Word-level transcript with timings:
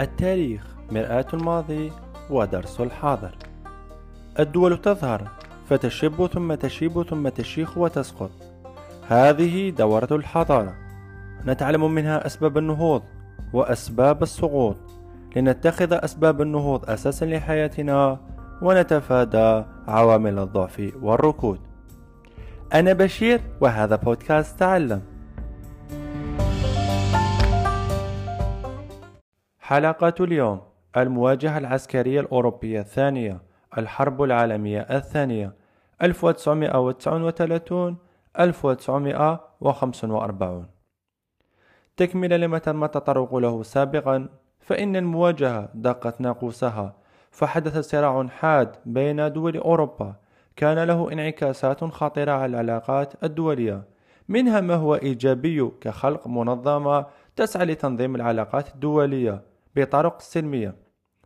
التاريخ 0.00 0.62
مرآة 0.92 1.26
الماضي 1.34 1.92
ودرس 2.30 2.80
الحاضر. 2.80 3.34
الدول 4.38 4.78
تظهر 4.78 5.28
فتشب 5.68 6.26
ثم 6.26 6.54
تشيب 6.54 7.02
ثم 7.02 7.28
تشيخ 7.28 7.78
وتسقط. 7.78 8.30
هذه 9.08 9.70
دورة 9.70 10.08
الحضارة. 10.10 10.74
نتعلم 11.46 11.94
منها 11.94 12.26
أسباب 12.26 12.58
النهوض 12.58 13.02
وأسباب 13.52 14.22
السقوط. 14.22 14.76
لنتخذ 15.36 15.92
أسباب 15.92 16.42
النهوض 16.42 16.90
أساسا 16.90 17.24
لحياتنا 17.24 18.20
ونتفادى 18.62 19.64
عوامل 19.88 20.38
الضعف 20.38 20.92
والركود. 21.02 21.60
أنا 22.74 22.92
بشير 22.92 23.40
وهذا 23.60 23.96
بودكاست 23.96 24.58
تعلم. 24.58 25.02
حلقة 29.68 30.14
اليوم 30.20 30.60
المواجهة 30.96 31.58
العسكرية 31.58 32.20
الأوروبية 32.20 32.80
الثانية 32.80 33.40
الحرب 33.78 34.22
العالمية 34.22 34.80
الثانية 34.80 35.52
1939 36.02 37.96
1945 38.40 40.66
تكملة 41.96 42.36
لما 42.36 42.58
تم 42.58 42.84
التطرق 42.84 43.34
له 43.34 43.62
سابقا 43.62 44.28
فإن 44.60 44.96
المواجهة 44.96 45.68
دقت 45.74 46.20
ناقوسها 46.20 46.96
فحدث 47.30 47.78
صراع 47.78 48.26
حاد 48.26 48.76
بين 48.84 49.32
دول 49.32 49.56
أوروبا. 49.56 50.14
كان 50.56 50.78
له 50.78 51.12
انعكاسات 51.12 51.84
خطيرة 51.84 52.32
على 52.32 52.46
العلاقات 52.46 53.24
الدولية. 53.24 53.84
منها 54.28 54.60
ما 54.60 54.74
هو 54.74 54.94
إيجابي 54.94 55.70
كخلق 55.80 56.28
منظمة 56.28 57.06
تسعى 57.36 57.64
لتنظيم 57.64 58.14
العلاقات 58.14 58.74
الدولية. 58.74 59.55
بطرق 59.76 60.20
سلمية 60.20 60.74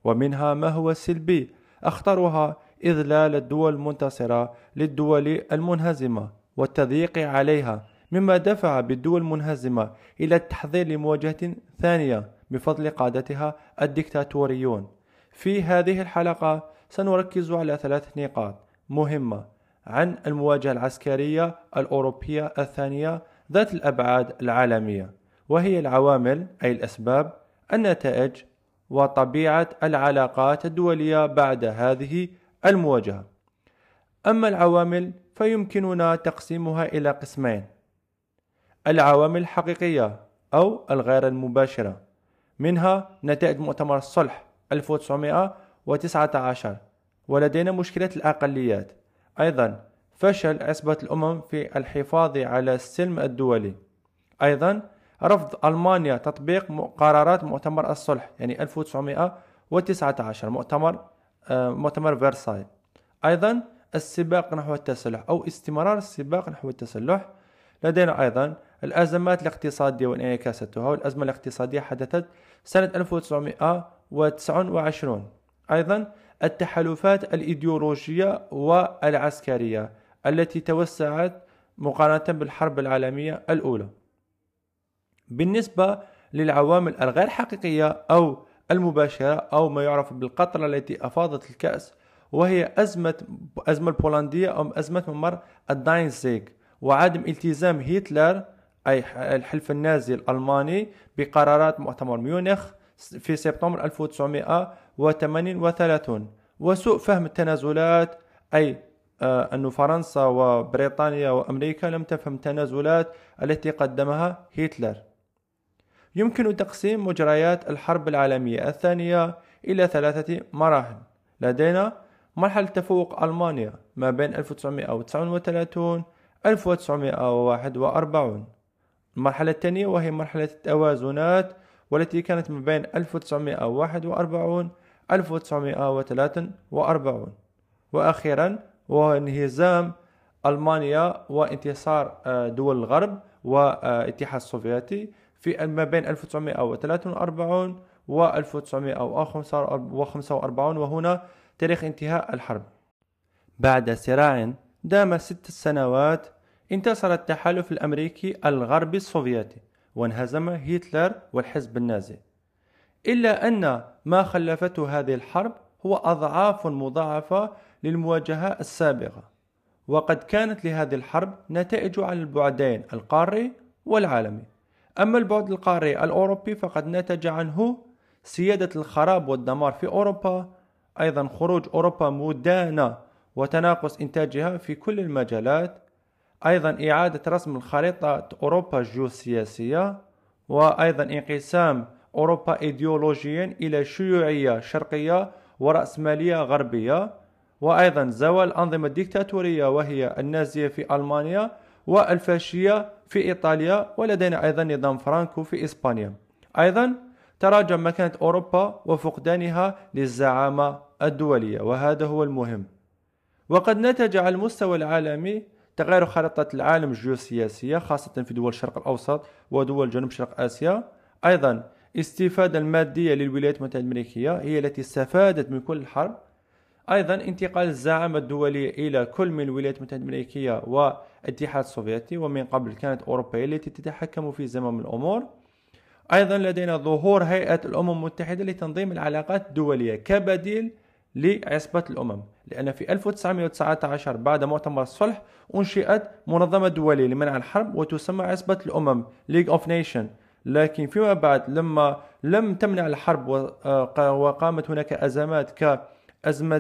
ومنها 0.05 0.55
ما 0.55 0.69
هو 0.69 0.93
سلبي؟ 0.93 1.55
أخطرها 1.85 2.57
إذلال 2.85 3.35
الدول 3.35 3.75
المنتصرة 3.75 4.55
للدول 4.77 5.43
المنهزمة 5.53 6.31
والتضييق 6.57 7.19
عليها 7.19 7.87
مما 8.13 8.37
دفع 8.37 8.81
بالدول 8.81 9.21
المنهزمة 9.21 9.91
إلى 10.21 10.37
التحضير 10.37 10.87
لمواجهة 10.89 11.55
ثانية 11.81 12.31
بفضل 12.51 12.91
قادتها 12.91 13.55
الدكتاتوريون. 13.83 14.89
في 15.31 15.63
هذه 15.63 16.01
الحلقة 16.01 16.71
سنركز 16.91 17.53
على 17.53 17.77
ثلاث 17.77 18.19
نقاط 18.19 18.55
مهمة 18.89 19.45
عن 19.87 20.19
المواجهة 20.27 20.73
العسكرية 20.73 21.59
الأوروبية 21.77 22.53
الثانية 22.59 23.23
ذات 23.53 23.75
الأبعاد 23.75 24.35
العالمية 24.43 25.11
وهي 25.49 25.79
العوامل 25.79 26.47
أي 26.65 26.73
الأسباب 26.73 27.40
النتائج 27.73 28.45
وطبيعة 28.91 29.69
العلاقات 29.83 30.67
الدولية 30.67 31.27
بعد 31.27 31.65
هذه 31.65 32.29
المواجهة. 32.67 33.25
أما 34.27 34.49
العوامل 34.49 35.13
فيمكننا 35.35 36.17
تقسيمها 36.17 36.85
إلى 36.85 37.11
قسمين: 37.11 37.65
العوامل 38.87 39.41
الحقيقية 39.41 40.21
أو 40.55 40.87
الغير 40.91 41.27
المباشرة، 41.27 42.01
منها 42.59 43.11
نتائج 43.25 43.59
مؤتمر 43.59 43.99
الصلح 43.99 44.45
1919 44.73 46.77
ولدينا 47.29 47.73
مشكلة 47.73 48.11
الأقليات، 48.17 48.93
أيضا 49.41 49.85
فشل 50.17 50.63
عصبة 50.63 50.97
الأمم 51.03 51.41
في 51.41 51.79
الحفاظ 51.79 52.39
على 52.39 52.75
السلم 52.75 53.19
الدولي، 53.19 53.75
أيضا 54.43 54.83
رفض 55.23 55.67
ألمانيا 55.67 56.17
تطبيق 56.17 56.93
قرارات 56.97 57.45
مؤتمر 57.45 57.91
الصلح 57.91 58.31
يعني 58.41 58.63
1919 58.63 60.51
مؤتمر 60.51 61.05
آه، 61.49 61.71
مؤتمر 61.71 62.17
فرساي 62.17 62.67
أيضا 63.25 63.63
السباق 63.95 64.55
نحو 64.55 64.75
التسلح 64.75 65.25
أو 65.29 65.47
استمرار 65.47 65.99
السباق 65.99 66.49
نحو 66.49 66.69
التسلح. 66.69 67.29
لدينا 67.85 68.23
أيضا 68.23 68.55
الأزمات 68.85 69.43
الاقتصادية 69.43 70.07
وانعكاساتها 70.07 70.89
والأزمة 70.89 71.25
الاقتصادية 71.25 71.81
حدثت 71.81 72.25
سنة 72.65 72.93
1929 72.95 75.27
أيضا 75.71 76.13
التحالفات 76.43 77.35
الإيديولوجية 77.35 78.43
والعسكرية 78.51 79.93
التي 80.27 80.61
توسعت 80.61 81.43
مقارنة 81.79 82.39
بالحرب 82.39 82.79
العالمية 82.79 83.43
الأولى. 83.51 83.89
بالنسبة 85.31 85.99
للعوامل 86.33 86.95
الغير 87.03 87.29
حقيقية 87.29 88.05
أو 88.11 88.47
المباشرة 88.71 89.35
أو 89.35 89.69
ما 89.69 89.85
يعرف 89.85 90.13
بالقطرة 90.13 90.67
التي 90.67 91.07
أفاضت 91.07 91.51
الكأس 91.51 91.95
وهي 92.33 92.73
أزمة 92.79 93.15
أزمة 93.69 93.91
البولندية 93.91 94.49
أو 94.49 94.71
أزمة 94.71 95.05
ممر 95.09 95.39
الداينزيغ 95.71 96.41
وعدم 96.81 97.25
التزام 97.29 97.81
هتلر 97.81 98.45
أي 98.87 99.05
الحلف 99.17 99.71
النازي 99.71 100.15
الألماني 100.15 100.89
بقرارات 101.19 101.81
مؤتمر 101.81 102.17
ميونخ 102.17 102.67
في 102.97 103.37
سبتمبر 103.37 103.85
1938 103.85 106.31
وسوء 106.61 106.99
فهم 106.99 107.27
التنازلات 107.27 108.19
أي 108.55 108.77
آه، 109.23 109.55
أن 109.55 109.71
فرنسا 109.71 110.25
وبريطانيا 110.25 111.31
وأمريكا 111.31 111.87
لم 111.87 112.03
تفهم 112.03 112.35
التنازلات 112.35 113.13
التي 113.43 113.71
قدمها 113.71 114.47
هتلر. 114.59 114.97
يمكن 116.17 116.57
تقسيم 116.57 117.07
مجريات 117.07 117.71
الحرب 117.71 118.09
العالمية 118.09 118.69
الثانية 118.69 119.39
إلى 119.65 119.87
ثلاثة 119.87 120.41
مراحل. 120.53 120.97
لدينا 121.41 121.93
مرحلة 122.37 122.67
تفوق 122.67 123.23
ألمانيا 123.23 123.73
ما 123.97 124.11
بين 124.11 124.35
1939 124.35 126.05
1941 126.47 128.45
المرحلة 129.17 129.51
الثانية 129.51 129.87
وهي 129.87 130.11
مرحلة 130.11 130.45
التوازنات 130.45 131.53
والتي 131.91 132.23
كانت 132.23 132.51
ما 132.51 132.61
بين 132.61 132.87
1941 132.95 134.71
1943 135.11 137.33
وأخيرا 137.93 138.59
وهو 138.89 139.17
انهزام 139.17 139.93
ألمانيا 140.47 141.27
وانتصار 141.29 142.17
آه، 142.27 142.49
دول 142.49 142.77
الغرب 142.77 143.21
والاتحاد 143.45 144.41
السوفيتي. 144.41 145.13
في 145.41 145.67
ما 145.67 145.85
بين 145.85 146.07
1943 146.07 147.83
و 148.09 148.25
1945 148.25 150.77
وهنا 150.77 151.23
تاريخ 151.59 151.85
انتهاء 151.85 152.35
الحرب. 152.35 152.63
بعد 153.59 153.91
صراع 153.91 154.53
دام 154.85 155.19
ست 155.19 155.51
سنوات 155.51 156.27
انتصر 156.73 157.13
التحالف 157.13 157.73
الأمريكي 157.73 158.37
الغربي 158.45 158.97
السوفيتي 158.97 159.61
وانهزم 159.95 160.49
هتلر 160.49 161.13
والحزب 161.33 161.77
النازي. 161.77 162.19
إلا 163.07 163.49
أن 163.49 163.83
ما 164.05 164.23
خلفته 164.23 164.99
هذه 164.99 165.15
الحرب 165.15 165.53
هو 165.87 165.97
أضعاف 165.97 166.67
مضاعفة 166.67 167.53
للمواجهة 167.83 168.57
السابقة 168.61 169.23
وقد 169.89 170.17
كانت 170.17 170.65
لهذه 170.65 170.95
الحرب 170.95 171.35
نتائج 171.51 172.01
على 172.01 172.21
البعدين 172.21 172.85
القاري 172.93 173.53
والعالمي. 173.87 174.45
أما 175.01 175.19
البعد 175.19 175.51
القاري 175.51 176.05
الأوروبي 176.05 176.55
فقد 176.55 176.87
نتج 176.87 177.27
عنه 177.27 177.79
سيادة 178.25 178.71
الخراب 178.77 179.29
والدمار 179.29 179.73
في 179.73 179.87
أوروبا 179.87 180.49
أيضا 181.01 181.29
خروج 181.29 181.67
أوروبا 181.75 182.11
مدانة 182.11 182.97
وتناقص 183.37 184.01
إنتاجها 184.01 184.57
في 184.57 184.75
كل 184.75 185.01
المجالات 185.01 185.83
أيضا 186.47 186.91
إعادة 186.91 187.23
رسم 187.29 187.57
الخريطة 187.57 188.29
أوروبا 188.43 188.79
الجيوسياسية 188.79 189.99
وأيضا 190.49 191.03
انقسام 191.03 191.87
أوروبا 192.15 192.61
إيديولوجيا 192.61 193.57
إلى 193.61 193.85
شيوعية 193.85 194.61
شرقية 194.61 195.31
ورأسمالية 195.61 196.37
غربية 196.43 197.15
وأيضا 197.61 198.11
زوال 198.11 198.49
الأنظمة 198.49 198.87
الديكتاتورية 198.87 199.69
وهي 199.77 200.15
النازية 200.19 200.69
في 200.69 200.95
ألمانيا 200.95 201.51
والفاشية 201.87 203.00
في 203.11 203.19
إيطاليا 203.25 203.95
ولدينا 203.97 204.45
أيضا 204.45 204.65
نظام 204.65 204.99
فرانكو 204.99 205.43
في 205.43 205.65
إسبانيا. 205.65 206.15
أيضا 206.59 206.95
تراجع 207.41 207.77
مكانة 207.77 208.13
أوروبا 208.23 208.83
وفقدانها 208.87 209.79
للزعامة 209.95 210.79
الدولية 211.03 211.61
وهذا 211.61 212.07
هو 212.07 212.23
المهم. 212.23 212.65
وقد 213.49 213.79
نتج 213.79 214.17
على 214.17 214.29
المستوى 214.29 214.77
العالمي 214.77 215.43
تغير 215.77 216.07
خريطة 216.07 216.49
العالم 216.55 216.91
الجيوسياسية 216.91 217.79
خاصة 217.79 218.23
في 218.23 218.35
دول 218.35 218.49
الشرق 218.49 218.79
الأوسط 218.79 219.27
ودول 219.51 219.91
جنوب 219.91 220.11
شرق 220.11 220.41
آسيا. 220.41 220.85
أيضا 221.25 221.71
استفادة 221.97 222.59
المادية 222.59 223.15
للولايات 223.15 223.57
المتحدة 223.57 223.81
الأمريكية 223.81 224.37
هي 224.37 224.59
التي 224.59 224.81
استفادت 224.81 225.51
من 225.51 225.61
كل 225.61 225.77
الحرب 225.77 226.19
أيضا 226.93 227.15
انتقال 227.15 227.69
الزعامة 227.69 228.19
الدولية 228.19 228.71
إلى 228.71 229.07
كل 229.07 229.31
من 229.31 229.45
الولايات 229.45 229.77
المتحدة 229.77 229.97
الأمريكية 229.97 230.63
والاتحاد 230.67 231.65
السوفيتي 231.65 232.17
ومن 232.17 232.45
قبل 232.45 232.73
كانت 232.73 233.03
أوروبا 233.03 233.45
التي 233.45 233.71
تتحكم 233.71 234.33
في 234.33 234.47
زمام 234.47 234.81
الأمور. 234.81 235.23
أيضا 236.13 236.39
لدينا 236.39 236.77
ظهور 236.77 237.23
هيئة 237.25 237.61
الأمم 237.65 237.91
المتحدة 237.91 238.45
لتنظيم 238.45 238.93
العلاقات 238.93 239.49
الدولية 239.49 239.95
كبديل 239.95 240.71
لعصبة 241.17 241.85
الأمم 241.91 242.21
لأن 242.47 242.73
في 242.73 242.93
1919 242.93 244.17
بعد 244.17 244.45
مؤتمر 244.45 244.83
الصلح 244.83 245.23
أنشئت 245.55 246.03
منظمة 246.27 246.69
دولية 246.69 247.07
لمنع 247.07 247.37
الحرب 247.37 247.75
وتسمى 247.75 248.25
عصبة 248.25 248.59
الأمم 248.67 249.05
League 249.33 249.49
of 249.49 249.61
Nations. 249.61 250.07
لكن 250.47 250.87
فيما 250.87 251.13
بعد 251.13 251.43
لما 251.49 251.97
لم 252.23 252.55
تمنع 252.55 252.87
الحرب 252.87 253.31
آه، 253.65 254.13
وقامت 254.13 254.71
هناك 254.71 254.93
أزمات 254.93 255.65
ك 255.65 255.81
أزمة 256.25 256.59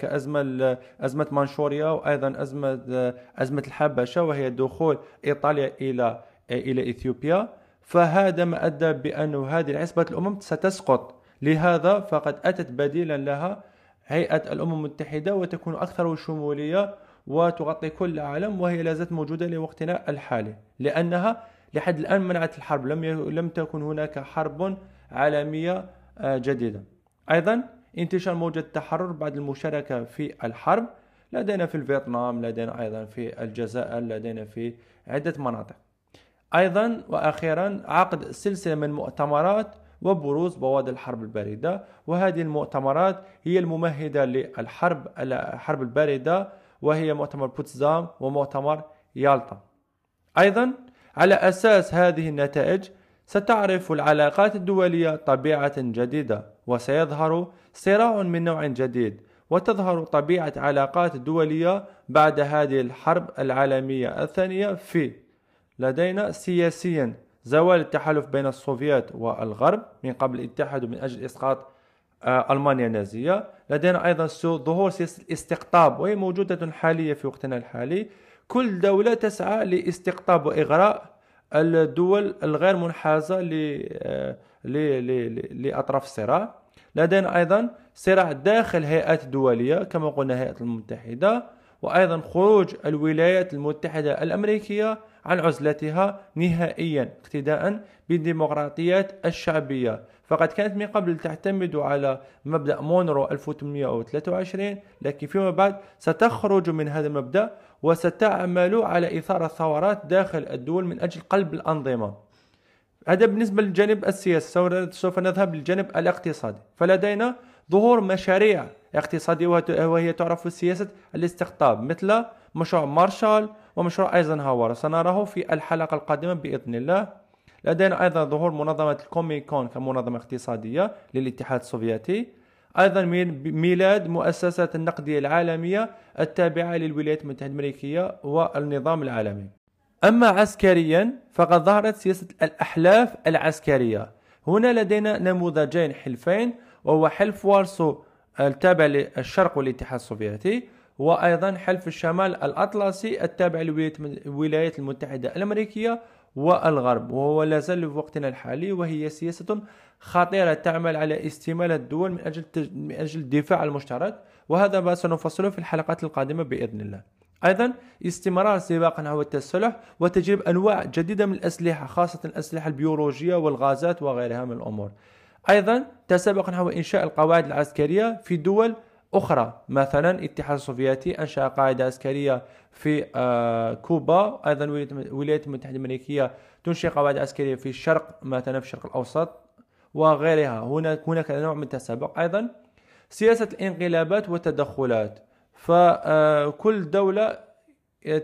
كأزمة 0.00 0.78
أزمة 1.00 1.26
مانشوريا 1.30 1.86
وأيضا 1.86 2.42
أزمة 2.42 3.14
أزمة 3.38 3.62
الحبشة 3.66 4.22
وهي 4.22 4.50
دخول 4.50 4.98
إيطاليا 5.24 5.72
إلى 5.80 6.24
إلى 6.50 6.90
إثيوبيا. 6.90 7.48
فهذا 7.82 8.44
ما 8.44 8.66
أدى 8.66 8.92
بأن 8.92 9.34
هذه 9.34 9.70
العصبة 9.70 10.06
الأمم 10.10 10.40
ستسقط. 10.40 11.22
لهذا 11.42 12.00
فقد 12.00 12.36
أتت 12.44 12.70
بديلا 12.70 13.16
لها 13.16 13.62
هيئة 14.06 14.52
الأمم 14.52 14.72
المتحدة 14.72 15.34
وتكون 15.34 15.74
أكثر 15.74 16.16
شمولية 16.16 16.94
وتغطي 17.26 17.90
كل 17.90 18.10
العالم 18.10 18.60
وهي 18.60 18.82
لا 18.82 18.94
زالت 18.94 19.12
موجودة 19.12 19.46
لوقتنا 19.46 20.10
الحالي. 20.10 20.56
لأنها 20.78 21.44
لحد 21.74 21.98
الآن 21.98 22.20
منعت 22.20 22.58
الحرب. 22.58 22.86
لم 22.86 23.04
لم 23.30 23.48
تكن 23.48 23.82
هناك 23.82 24.18
حرب 24.18 24.78
عالمية 25.10 25.90
آه، 26.18 26.36
جديدة. 26.36 26.84
أيضا 27.30 27.79
انتشار 27.98 28.34
موجة 28.34 28.58
التحرر 28.58 29.12
بعد 29.12 29.36
المشاركة 29.36 30.04
في 30.04 30.34
الحرب. 30.44 30.86
لدينا 31.32 31.66
في 31.66 31.74
الفيتنام 31.74 32.46
لدينا 32.46 32.80
أيضا 32.80 33.04
في 33.04 33.42
الجزائر 33.42 34.00
لدينا 34.00 34.44
في 34.44 34.74
عدة 35.06 35.34
مناطق. 35.38 35.76
أيضا 36.54 37.04
وأخيرا 37.08 37.82
عقد 37.84 38.30
سلسلة 38.30 38.74
من 38.74 38.92
مؤتمرات 38.92 39.74
وبروز 40.02 40.56
بوادر 40.56 40.92
الحرب 40.92 41.22
الباردة. 41.22 41.84
وهذه 42.06 42.42
المؤتمرات 42.42 43.24
هي 43.42 43.58
الممهدة 43.58 44.24
للحرب 44.24 45.08
الحرب 45.18 45.82
الباردة 45.82 46.48
وهي 46.82 47.14
مؤتمر 47.14 47.46
بوتسدام 47.46 48.06
ومؤتمر 48.20 48.82
يالطا. 49.16 49.60
أيضا 50.38 50.72
على 51.16 51.34
أساس 51.34 51.94
هذه 51.94 52.28
النتائج 52.28 52.88
ستعرف 53.30 53.92
العلاقات 53.92 54.56
الدولية 54.56 55.16
طبيعة 55.16 55.72
جديدة 55.78 56.44
وسيظهر 56.66 57.52
صراع 57.72 58.22
من 58.22 58.44
نوع 58.44 58.66
جديد 58.66 59.20
وتظهر 59.50 60.04
طبيعة 60.04 60.52
علاقات 60.56 61.14
الدولية 61.14 61.84
بعد 62.08 62.40
هذه 62.40 62.80
الحرب 62.80 63.30
العالمية 63.38 64.22
الثانية 64.22 64.74
في 64.74 65.12
لدينا 65.78 66.32
سياسيا 66.32 67.14
زوال 67.44 67.80
التحالف 67.80 68.26
بين 68.26 68.46
السوفيات 68.46 69.10
والغرب 69.14 69.82
من 70.04 70.12
قبل 70.12 70.38
الاتحاد 70.38 70.84
من 70.84 70.98
أجل 70.98 71.24
إسقاط 71.24 71.66
آه، 72.22 72.52
ألمانيا 72.52 72.86
النازية. 72.86 73.44
لدينا 73.70 74.06
أيضا 74.06 74.26
ظهور 74.44 74.90
سياسة 74.90 75.22
الاستقطاب 75.22 76.00
وهي 76.00 76.16
موجودة 76.16 76.70
حاليا 76.72 77.14
في 77.14 77.26
وقتنا 77.26 77.56
الحالي. 77.56 78.06
كل 78.48 78.80
دولة 78.80 79.14
تسعى 79.14 79.64
لاستقطاب 79.64 80.46
وإغراء 80.46 81.09
الدول 81.54 82.34
الغير 82.42 82.76
منحازة 82.76 83.40
لأطراف 85.52 86.04
الصراع. 86.04 86.54
لدينا 86.94 87.38
أيضا 87.38 87.68
صراع 87.94 88.32
داخل 88.32 88.84
هيئات 88.84 89.24
دولية 89.24 89.76
كما 89.82 90.10
قلنا 90.10 90.42
هيئة 90.42 90.56
المتحدة 90.60 91.44
وأيضا 91.82 92.20
خروج 92.20 92.74
الولايات 92.86 93.54
المتحدة 93.54 94.22
الأمريكية 94.22 94.98
عن 95.24 95.40
عزلتها 95.40 96.20
نهائيا 96.34 97.14
اقتداء 97.22 97.80
بالديمقراطيات 98.08 99.26
الشعبية. 99.26 100.02
فقد 100.26 100.48
كانت 100.48 100.76
من 100.76 100.86
قبل 100.86 101.16
تعتمد 101.16 101.76
على 101.76 102.20
مبدأ 102.44 102.80
مونرو 102.80 103.28
1823 103.30 104.76
لكن 105.02 105.26
فيما 105.26 105.50
بعد 105.50 105.76
ستخرج 105.98 106.70
من 106.70 106.88
هذا 106.88 107.06
المبدأ 107.06 107.50
وستعمل 107.82 108.74
على 108.82 109.18
إثارة 109.18 109.46
ثورات 109.46 110.06
داخل 110.06 110.46
الدول 110.50 110.84
من 110.84 111.00
أجل 111.00 111.20
قلب 111.20 111.54
الأنظمة. 111.54 112.14
هذا 113.08 113.26
بالنسبة 113.26 113.62
للجانب 113.62 114.04
السياسي 114.04 114.90
سوف 114.90 115.18
نذهب 115.18 115.54
للجانب 115.54 115.86
الاقتصادي. 115.96 116.58
فلدينا 116.76 117.36
ظهور 117.72 118.00
مشاريع 118.00 118.66
اقتصادية 118.94 119.48
وهي 119.86 120.12
تعرف 120.12 120.52
سياسة 120.52 120.88
الاستقطاب 121.14 121.82
مثل 121.82 122.24
مشروع 122.54 122.84
مارشال 122.84 123.48
ومشروع 123.76 124.16
أيزنهاور. 124.16 124.74
سنراه 124.74 125.24
في 125.24 125.52
الحلقة 125.52 125.94
القادمة 125.94 126.32
بإذن 126.32 126.74
الله. 126.74 127.08
لدينا 127.64 128.04
أيضا 128.04 128.24
ظهور 128.24 128.50
منظمة 128.50 128.92
الكوميكون 128.92 129.68
كمنظمة 129.68 130.18
اقتصادية 130.18 130.92
للاتحاد 131.14 131.60
السوفيتي. 131.60 132.39
أيضا 132.78 133.02
ميلاد 133.44 134.08
مؤسسة 134.08 134.68
النقدية 134.74 135.18
العالمية 135.18 135.90
التابعة 136.20 136.76
للولايات 136.76 137.22
المتحدة 137.22 137.46
الأمريكية 137.46 138.16
والنظام 138.24 139.02
العالمي. 139.02 139.46
أما 140.04 140.26
عسكريا 140.26 141.12
فقد 141.32 141.64
ظهرت 141.64 141.96
سياسة 141.96 142.26
الأحلاف 142.42 143.14
العسكرية. 143.26 144.10
هنا 144.46 144.80
لدينا 144.80 145.18
نموذجين 145.18 145.94
حلفين 145.94 146.54
وهو 146.84 147.08
حلف 147.08 147.44
وارسو 147.44 147.98
التابع 148.40 148.86
للشرق 148.86 149.58
والاتحاد 149.58 150.00
السوفيتي 150.00 150.68
وأيضا 150.98 151.52
حلف 151.52 151.86
الشمال 151.86 152.42
الأطلسي 152.42 153.24
التابع 153.24 153.62
للولايات 153.62 154.78
المتحدة 154.78 155.36
الأمريكية 155.36 156.00
والغرب 156.36 157.10
وهو 157.10 157.42
لا 157.42 157.58
زال 157.58 157.80
في 157.80 157.98
وقتنا 157.98 158.28
الحالي 158.28 158.72
وهي 158.72 159.08
سياسة 159.08 159.60
خطيرة 160.00 160.54
تعمل 160.54 160.96
على 160.96 161.26
استمالة 161.26 161.74
الدول 161.74 162.10
من 162.10 162.20
أجل 162.20 162.44
من 162.74 162.92
أجل 162.92 163.20
الدفاع 163.20 163.64
المشترك 163.64 164.22
وهذا 164.48 164.80
ما 164.80 164.94
سنفصله 164.94 165.50
في 165.50 165.58
الحلقات 165.58 166.04
القادمة 166.04 166.42
بإذن 166.42 166.80
الله. 166.80 167.02
أيضا 167.44 167.72
استمرار 168.06 168.58
سباق 168.58 169.00
نحو 169.00 169.20
التسلح 169.20 169.80
وتجريب 170.00 170.42
أنواع 170.42 170.84
جديدة 170.84 171.26
من 171.26 171.32
الأسلحة 171.32 171.86
خاصة 171.86 172.20
الأسلحة 172.24 172.68
البيولوجية 172.68 173.34
والغازات 173.34 174.02
وغيرها 174.02 174.44
من 174.44 174.52
الأمور. 174.52 174.90
أيضا 175.50 175.86
تسابق 176.08 176.50
نحو 176.50 176.68
إنشاء 176.68 177.04
القواعد 177.04 177.46
العسكرية 177.46 178.20
في 178.24 178.36
دول 178.36 178.74
أخرى 179.14 179.60
مثلا 179.68 180.10
الاتحاد 180.10 180.56
السوفيتي 180.56 181.18
أنشأ 181.20 181.48
قاعدة 181.48 181.84
عسكرية 181.86 182.42
في 182.70 183.06
آه، 183.14 183.74
كوبا 183.74 184.48
أيضا 184.48 184.64
الولايات 184.64 185.46
المتحدة 185.46 185.70
الأمريكية 185.76 186.30
تنشئ 186.64 186.88
قواعد 186.88 187.18
عسكرية 187.18 187.54
في 187.54 187.68
الشرق 187.68 188.18
مثلا 188.22 188.60
في 188.60 188.66
الشرق 188.66 188.86
الأوسط 188.86 189.28
وغيرها. 189.94 190.60
هناك 190.60 191.02
هناك 191.08 191.30
نوع 191.30 191.54
من 191.54 191.62
التسابق 191.62 192.18
أيضا. 192.18 192.48
سياسة 193.10 193.48
الانقلابات 193.52 194.28
والتدخلات. 194.28 195.18
فكل 195.54 196.90
دولة 196.90 197.38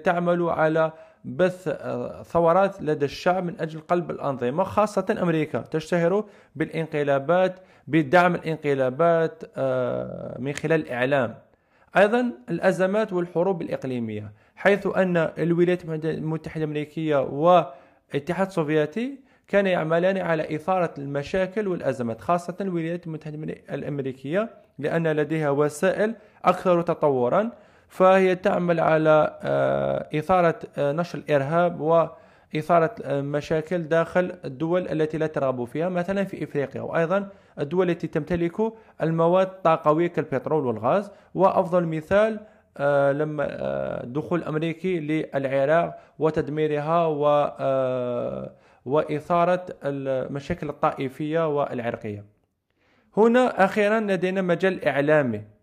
تعمل 0.05 0.43
على 0.43 0.93
بث 1.26 1.68
آه، 1.68 2.23
ثورات 2.23 2.83
لدى 2.83 3.04
الشعب 3.04 3.45
من 3.45 3.61
أجل 3.61 3.80
قلب 3.80 4.11
الأنظمة 4.11 4.64
خاصة 4.64 5.16
أمريكا. 5.23 5.61
تشتهر 5.61 6.25
بالانقلابات 6.56 7.54
بدعم 7.87 8.35
الانقلابات 8.35 9.42
آه، 9.56 10.37
من 10.38 10.52
خلال 10.52 10.80
الإعلام. 10.80 11.35
أيضا 11.97 12.33
الأزمات 12.50 13.12
والحروب 13.12 13.62
الإقليمية 13.62 14.33
حيث 14.56 14.87
أن 14.87 15.16
الولايات 15.16 15.85
المتحدة 15.85 16.64
الأمريكية 16.64 17.16
والاتحاد 17.16 18.47
السوفيتي 18.47 19.18
كان 19.49 19.66
يعملان 19.66 20.18
على 20.18 20.56
إثارة 20.56 20.95
المشاكل 20.99 21.68
والأزمات 21.68 22.21
خاصة 22.21 22.54
الولايات 22.61 23.06
المتحدة 23.06 23.54
الأمريكية 23.71 24.50
لأن 24.78 25.09
لديها 25.09 25.50
وسائل 25.50 26.14
أكثر 26.45 26.83
تطورا. 26.83 27.50
فهي 27.88 28.35
تعمل 28.35 28.81
على 28.81 29.38
آه، 29.43 30.09
إثارة 30.19 30.59
آه، 30.78 30.93
نشر 30.93 31.19
الإرهاب 31.19 31.81
وإثارة 31.81 32.95
آه، 33.05 33.21
مشاكل 33.21 33.83
داخل 33.83 34.33
الدول 34.45 34.88
التي 34.88 35.19
لا 35.19 35.26
ترغب 35.26 35.64
فيها 35.64 35.88
مثلا 35.88 36.25
في 36.25 36.45
إفريقيا. 36.45 36.81
وأيضا 36.81 37.28
الدول 37.61 37.90
التي 37.90 38.07
تمتلك 38.07 38.73
المواد 39.02 39.47
الطاقوية 39.47 40.07
كالبترول 40.07 40.66
والغاز. 40.66 41.11
وأفضل 41.35 41.87
مثال 41.87 42.40
لما 43.19 43.47
دخول 44.05 44.45
أمريكي 44.45 45.00
للعراق 45.00 45.99
وتدميرها 46.19 47.07
و 47.07 47.25
وإثارة 48.87 49.66
المشاكل 49.85 50.69
الطائفية 50.69 51.57
والعرقية. 51.57 52.25
هنا 53.16 53.64
أخيرا 53.64 54.00
لدينا 54.00 54.43
مجال 54.43 54.85
إعلامي. 54.85 55.55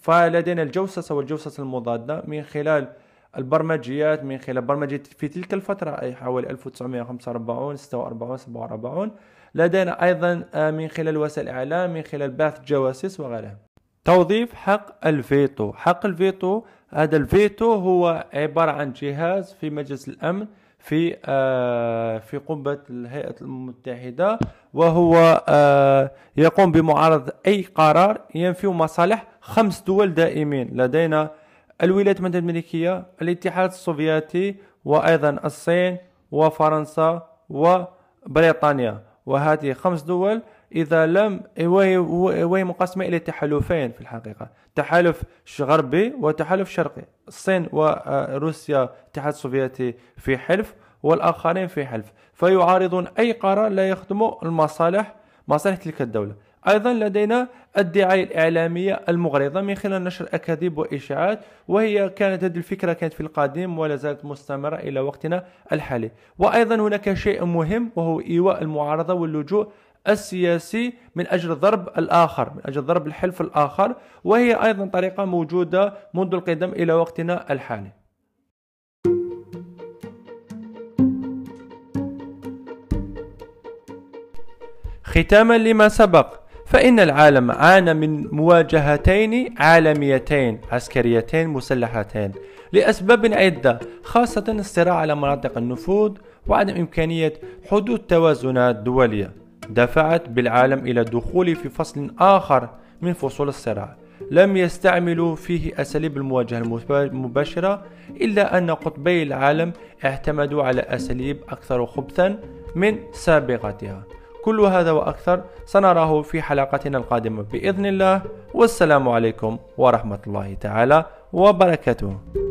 فلدينا 0.00 0.62
الجوسسة 0.62 1.14
والجوسسة 1.14 1.62
المضادة 1.62 2.22
من 2.26 2.42
خلال 2.42 2.92
البرمجيات 3.36 4.24
من 4.24 4.38
خلال 4.38 4.62
برمجية 4.62 5.02
في 5.18 5.28
تلك 5.28 5.54
الفترة 5.54 5.90
أي 5.90 6.14
حوالي 6.14 6.50
1945 6.50 7.76
46 7.76 8.36
47 8.36 9.10
لدينا 9.54 10.04
أيضا 10.04 10.44
آه، 10.54 10.70
من 10.70 10.88
خلال 10.88 11.16
وسائل 11.16 11.48
الإعلام 11.48 11.94
من 11.94 12.02
خلال 12.02 12.30
بعث 12.30 12.60
جواسيس 12.60 13.20
وغيرها. 13.20 13.56
توظيف 14.04 14.54
حق 14.54 15.06
الفيتو. 15.06 15.72
حق 15.72 16.06
الفيتو 16.06 16.62
هذا 16.88 17.16
الفيتو 17.16 17.72
هو 17.72 18.26
عبارة 18.32 18.70
عن 18.70 18.92
جهاز 18.92 19.52
في 19.52 19.70
مجلس 19.70 20.08
الأمن 20.08 20.46
في 20.84 21.16
آه، 21.24 22.18
في 22.18 22.36
قبة 22.36 22.78
الهيئة 22.90 23.34
المتحدة 23.40 24.38
وهو 24.74 25.44
آه، 25.48 26.10
يقوم 26.36 26.72
بمعارضة 26.72 27.32
أي 27.46 27.62
قرار 27.74 28.20
ينفي 28.34 28.66
مصالح 28.66 29.26
خمس 29.40 29.80
دول 29.80 30.14
دائمين 30.14 30.80
لدينا 30.80 31.30
الولايات 31.82 32.20
المتحدة 32.20 32.34
الأمريكية 32.38 33.06
الاتحاد 33.22 33.68
السوفيتي 33.70 34.56
وأيضا 34.84 35.30
الصين 35.44 35.98
وفرنسا 36.30 37.28
وبريطانيا. 37.48 39.13
وهذه 39.26 39.72
خمس 39.72 40.02
دول 40.02 40.42
إذا 40.74 41.06
لم 41.06 41.40
وهي 41.60 42.64
مقسمة 42.64 43.04
إلى 43.04 43.18
تحالفين 43.18 43.92
في 43.92 44.00
الحقيقة. 44.00 44.48
تحالف 44.74 45.22
غربي 45.60 46.14
وتحالف 46.20 46.70
شرقي. 46.70 47.02
الصين 47.28 47.68
وروسيا 47.72 48.82
الاتحاد 48.82 49.32
السوفيتي 49.32 49.94
في 50.16 50.38
حلف 50.38 50.74
والآخرين 51.02 51.66
في 51.66 51.86
حلف. 51.86 52.12
فيعارضون 52.34 53.06
أي 53.18 53.32
قرار 53.32 53.68
لا 53.68 53.88
يخدم 53.88 54.30
المصالح 54.42 55.14
مصالح 55.48 55.76
تلك 55.76 56.02
الدولة. 56.02 56.34
أيضا 56.68 56.92
لدينا 56.92 57.48
الدعاية 57.78 58.24
الإعلامية 58.24 59.00
المغرضة 59.08 59.60
من 59.60 59.74
خلال 59.74 60.04
نشر 60.04 60.28
أكاذيب 60.32 60.78
وإشاعات 60.78 61.40
وهي 61.68 62.08
كانت 62.08 62.44
هذه 62.44 62.56
الفكرة 62.56 62.92
كانت 62.92 63.12
في 63.12 63.20
القديم 63.20 63.78
ولا 63.78 63.96
زالت 63.96 64.24
مستمرة 64.24 64.76
إلى 64.76 65.00
وقتنا 65.00 65.44
الحالي. 65.72 66.10
وأيضا 66.38 66.74
هناك 66.74 67.14
شيء 67.14 67.44
مهم 67.44 67.90
وهو 67.96 68.20
إيواء 68.20 68.62
المعارضة 68.62 69.14
واللجوء 69.14 69.68
السياسي 70.08 70.94
من 71.14 71.26
أجل 71.26 71.54
ضرب 71.54 71.88
الآخر 71.98 72.50
من 72.54 72.60
أجل 72.64 72.82
ضرب 72.82 73.06
الحلف 73.06 73.40
الآخر 73.40 73.94
وهي 74.24 74.54
أيضا 74.54 74.86
طريقة 74.86 75.24
موجودة 75.24 75.94
منذ 76.14 76.34
القدم 76.34 76.68
إلى 76.68 76.92
وقتنا 76.92 77.52
الحالي. 77.52 77.90
ختاما 85.04 85.58
لما 85.58 85.88
سبق 85.88 86.43
فإن 86.74 87.00
العالم 87.00 87.50
عانى 87.50 87.94
من 87.94 88.26
مواجهتين 88.34 89.54
عالميتين 89.58 90.60
عسكريتين 90.72 91.48
مسلحتين 91.48 92.32
لأسباب 92.72 93.34
عدة 93.34 93.78
خاصة 94.02 94.44
الصراع 94.48 94.94
على 94.94 95.14
مناطق 95.14 95.58
النفوذ 95.58 96.12
وعدم 96.46 96.74
إمكانية 96.74 97.32
حدوث 97.70 98.00
توازنات 98.00 98.76
دولية 98.76 99.30
دفعت 99.68 100.28
بالعالم 100.28 100.78
إلى 100.78 101.00
الدخول 101.00 101.56
في 101.56 101.68
فصل 101.68 102.10
آخر 102.18 102.68
من 103.02 103.12
فصول 103.12 103.48
الصراع. 103.48 103.96
لم 104.30 104.56
يستعملوا 104.56 105.36
فيه 105.36 105.80
أساليب 105.80 106.16
المواجهة 106.16 106.58
المباشرة 106.90 107.82
إلا 108.20 108.58
أن 108.58 108.70
قطبي 108.70 109.22
العالم 109.22 109.72
اعتمدوا 110.04 110.62
على 110.64 110.80
أساليب 110.80 111.36
أكثر 111.48 111.86
خبثا 111.86 112.38
من 112.74 112.98
سابقتها. 113.12 114.02
كل 114.44 114.60
هذا 114.60 114.90
وأكثر 114.90 115.40
سنراه 115.64 116.22
في 116.22 116.42
حلقتنا 116.42 116.98
القادمة 116.98 117.42
بإذن 117.52 117.86
الله 117.86 118.22
والسلام 118.54 119.08
عليكم 119.08 119.58
ورحمة 119.78 120.18
الله 120.26 120.54
تعالى 120.60 121.04
وبركاته. 121.32 122.43